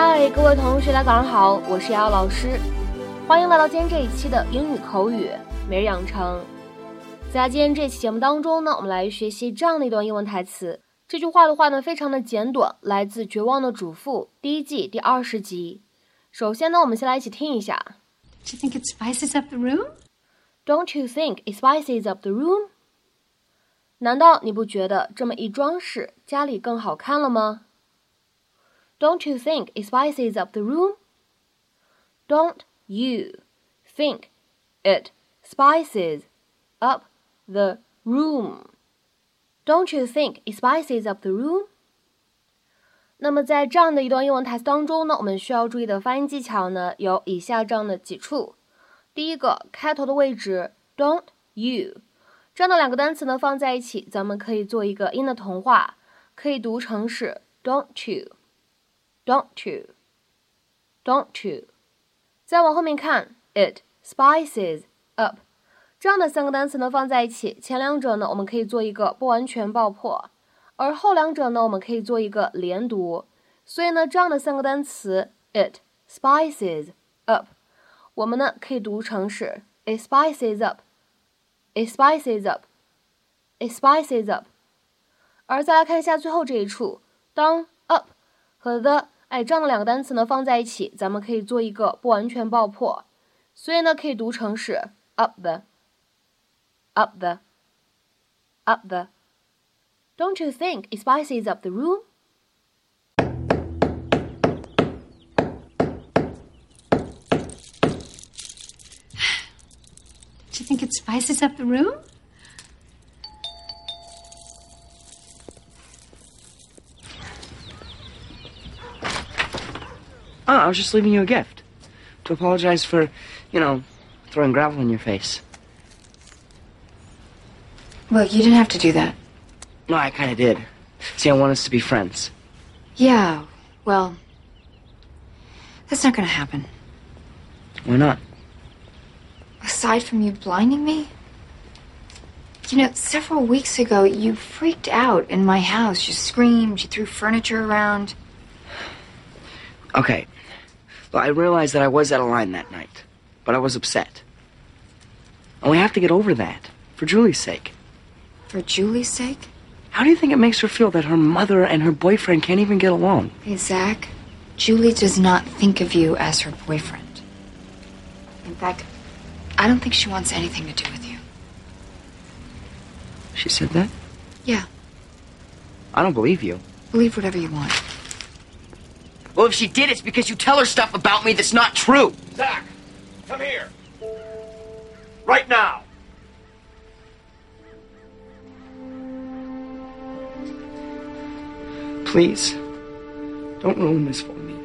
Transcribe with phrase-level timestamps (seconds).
[0.00, 2.56] 嗨，各位同学，大家早上好，我是瑶瑶老师，
[3.26, 5.28] 欢迎来到今天这一期的英语口语
[5.68, 6.40] 每日养成。
[7.32, 10.80] 在今天这期节目当中呢，我们来学习这样的一段英文台词。
[11.08, 15.82] 这句话的话呢，非常的简短，来自《绝望的主妇》第一季第二十集。
[16.30, 17.84] 首先呢，我们先来一起听一下。
[18.44, 19.84] Do you think it spices up the room?
[20.64, 22.68] Don't you think it spices up the room?
[23.98, 27.62] 难道你不觉得这么一装饰，家里更好看了吗
[28.99, 30.95] ？Don't you think it spices up the room?
[32.27, 33.39] Don't you
[33.85, 34.29] think
[34.83, 35.11] it
[35.43, 36.23] spices
[36.79, 37.03] up
[37.47, 38.69] the room?
[39.65, 41.67] Don't you think it spices up the room?
[43.17, 48.55] 那么在这样的一段英文台词当中呢，我们需要注意的发音技巧呢，有以下这样的几处。
[49.13, 52.01] 第一个，开头的位置，don't you
[52.53, 55.95] 这样的两个单词呢放在一起，咱们可以做一个音的同化，
[56.35, 58.33] 可以读成是 don't you，don't
[59.64, 61.64] You，don't you。
[62.44, 64.84] 再往后面看，it spices
[65.16, 65.36] up。
[66.00, 70.30] 这样的三个单词呢放在一起，前两者呢我们可以做一个不完全爆破，
[70.76, 73.24] 而后两者呢我们可以做一个连读。
[73.66, 76.92] 所以呢，这样的三个单词，it spices
[77.26, 77.48] up，
[78.14, 84.46] 我们呢可以读成是 it spices up，it spices up，it spices up。
[85.46, 87.02] 而再来看一下最后这一处，
[87.34, 88.10] 当 up
[88.56, 93.04] 和 the 哎这样的两个单词呢放在一起，咱们可以做一个不完全爆破，
[93.54, 95.62] 所以呢可以读成是 up the。
[96.94, 97.38] up the,
[98.64, 99.06] up the.
[100.16, 102.00] Don't you think it spices up the room?
[110.50, 112.02] Do you think it spices up the room?
[120.68, 121.62] I was just leaving you a gift.
[122.24, 123.08] To apologize for,
[123.50, 123.82] you know,
[124.26, 125.40] throwing gravel in your face.
[128.10, 129.14] Well, you didn't have to do that.
[129.88, 130.58] No, I kind of did.
[131.16, 132.30] See, I want us to be friends.
[132.96, 133.46] Yeah,
[133.86, 134.16] well,
[135.88, 136.66] that's not gonna happen.
[137.86, 138.18] Why not?
[139.62, 141.08] Aside from you blinding me,
[142.68, 146.08] you know, several weeks ago, you freaked out in my house.
[146.08, 148.14] You screamed, you threw furniture around.
[149.94, 150.26] Okay.
[151.12, 153.04] Well, I realized that I was out of line that night,
[153.44, 154.22] but I was upset.
[155.62, 157.72] And we have to get over that, for Julie's sake.
[158.48, 159.38] For Julie's sake?
[159.90, 162.60] How do you think it makes her feel that her mother and her boyfriend can't
[162.60, 163.30] even get along?
[163.42, 164.08] Hey, Zach,
[164.56, 167.22] Julie does not think of you as her boyfriend.
[168.44, 168.84] In fact,
[169.56, 171.18] I don't think she wants anything to do with you.
[173.34, 173.88] She said that?
[174.44, 174.64] Yeah,
[175.94, 176.60] I don't believe you.
[176.92, 177.72] believe whatever you want.
[179.38, 182.12] Well, if she did, it's because you tell her stuff about me that's not true.
[182.34, 182.64] Zach,
[183.28, 183.68] come here.
[185.26, 185.84] Right now.
[192.04, 192.54] Please,
[193.60, 194.57] don't ruin this for me.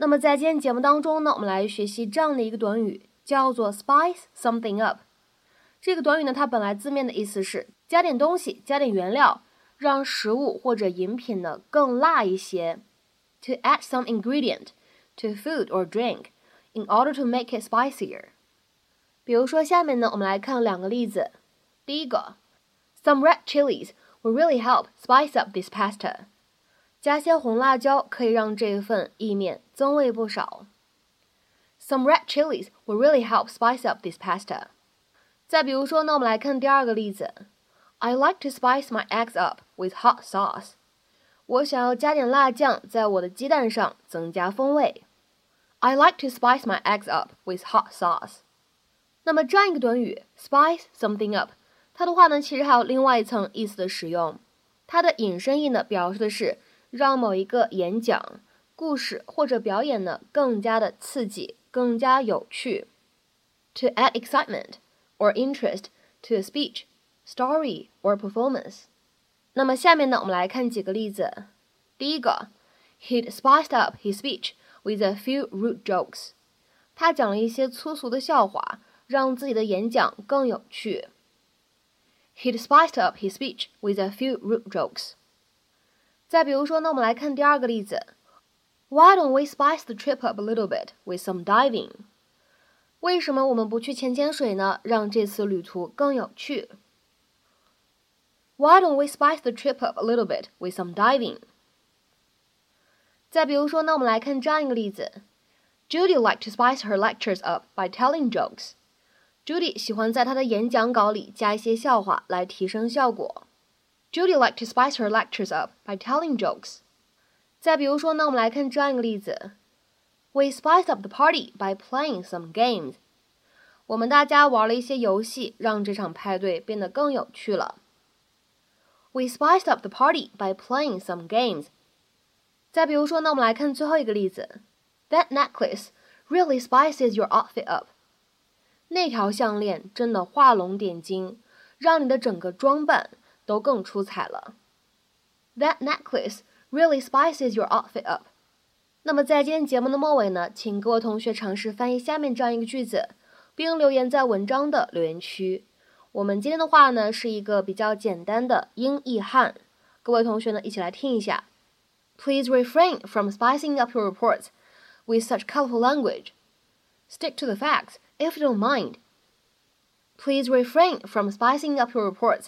[0.00, 5.00] 那么在今天节目当中呢，我们来学习这样的一个短语，叫做 spice something up。
[5.80, 9.42] 这个短语呢，它本来字面的意思是加点东西，加点原料，
[9.76, 12.78] 让食物或者饮品呢更辣一些。
[13.42, 14.68] To add some ingredient
[15.16, 16.26] to food or drink
[16.72, 18.26] in order to make it spicier。
[19.24, 21.32] 比如说下面呢，我们来看两个例子。
[21.84, 22.36] 第一个
[23.02, 23.90] ，Some red chilies
[24.22, 26.26] will really help spice up this pasta。
[27.08, 30.66] 加些红辣椒可以让这份意面增味不少。
[31.80, 34.64] Some red chilies will really help spice up this pasta。
[35.46, 37.32] 再比如说呢，我们来看第二个例子。
[38.00, 40.72] I like to spice my eggs up with hot sauce。
[41.46, 45.04] 我想要加点辣酱在我的鸡蛋上，增加风味。
[45.78, 48.40] I like to spice my eggs up with hot sauce。
[49.22, 51.52] 那么这样一个短语 spice something up，
[51.94, 54.38] 它的话呢，其实还有另外一层意思的使用。
[54.86, 56.58] 它的引申义呢，表示的是
[56.90, 58.40] 让某一个演讲、
[58.74, 62.86] 故事或者表演呢更加的刺激、更加有趣。
[63.74, 64.74] To add excitement
[65.18, 65.84] or interest
[66.22, 66.84] to a speech,
[67.26, 68.84] story or performance。
[69.52, 71.44] 那么下面呢，我们来看几个例子。
[71.96, 72.48] 第一个
[73.02, 74.52] ，He'd spiced up his speech
[74.82, 76.30] with a few rude jokes。
[76.94, 81.08] 他讲了一些粗俗的笑话，让自己的演讲更有趣。
[82.36, 85.12] He'd spiced up his speech with a few rude jokes。
[86.27, 88.07] 再比如说呢，我们来看第二个例子。
[88.89, 91.89] Why don't we spice the trip up a little bit with some diving？
[92.99, 94.79] 为什么我们不去潜潜水呢？
[94.83, 96.69] 让这次旅途更有趣。
[98.55, 101.39] Why don't we spice the trip up a little bit with some diving？
[103.29, 105.23] 再比如说呢，我们来看这样一个例子：
[105.89, 113.46] Judy liked to spice her lectures up by telling jokes。Judy 喜欢在她的演讲稿里加一些笑话来提升效果。
[114.11, 116.79] Judy liked to spice her lectures up by telling jokes。
[117.59, 119.51] 再比如说呢，我们来看这样一个例子。
[120.31, 122.95] We spiced up the party by playing some games.
[123.85, 127.75] 我们大家玩了一些游戏，让这场派对变得更有趣了。
[129.11, 131.67] We spiced up the party by playing some games.
[132.71, 134.61] 再比如说呢，我们来看最后一个例子。
[135.09, 135.89] That necklace
[136.27, 137.87] really spices your outfit up.
[138.87, 141.39] 那条项链真的画龙点睛，
[141.77, 143.11] 让你的整个装扮
[143.47, 144.55] 都更出彩了。
[145.57, 146.39] That necklace
[146.71, 148.27] really spices your outfit up.
[149.03, 153.09] 那么在今天节目的末尾呢，请各位同学尝试翻译下面这样一个句子，
[153.53, 155.65] 并留言在文章的留言区。
[156.13, 159.55] 我们今天的话呢是一个比较简单的英译汉，
[160.01, 161.45] 各位同学呢一起来听一下。
[162.17, 164.47] Please refrain from spicing up your reports
[165.05, 166.27] with such colorful language.
[167.09, 168.95] Stick to the facts if you don't mind.
[170.17, 172.47] Please refrain from spicing up your reports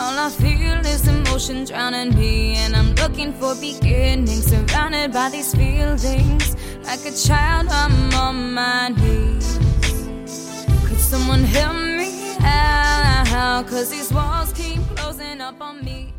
[0.00, 5.54] All I feel is emotion drowning me, and I'm looking for beginnings, surrounded by these
[5.54, 6.56] feelings.
[6.86, 9.58] Like a child, I'm on my knees.
[10.86, 13.66] Could someone help me out?
[13.68, 16.14] Cause these walls keep closing up on me.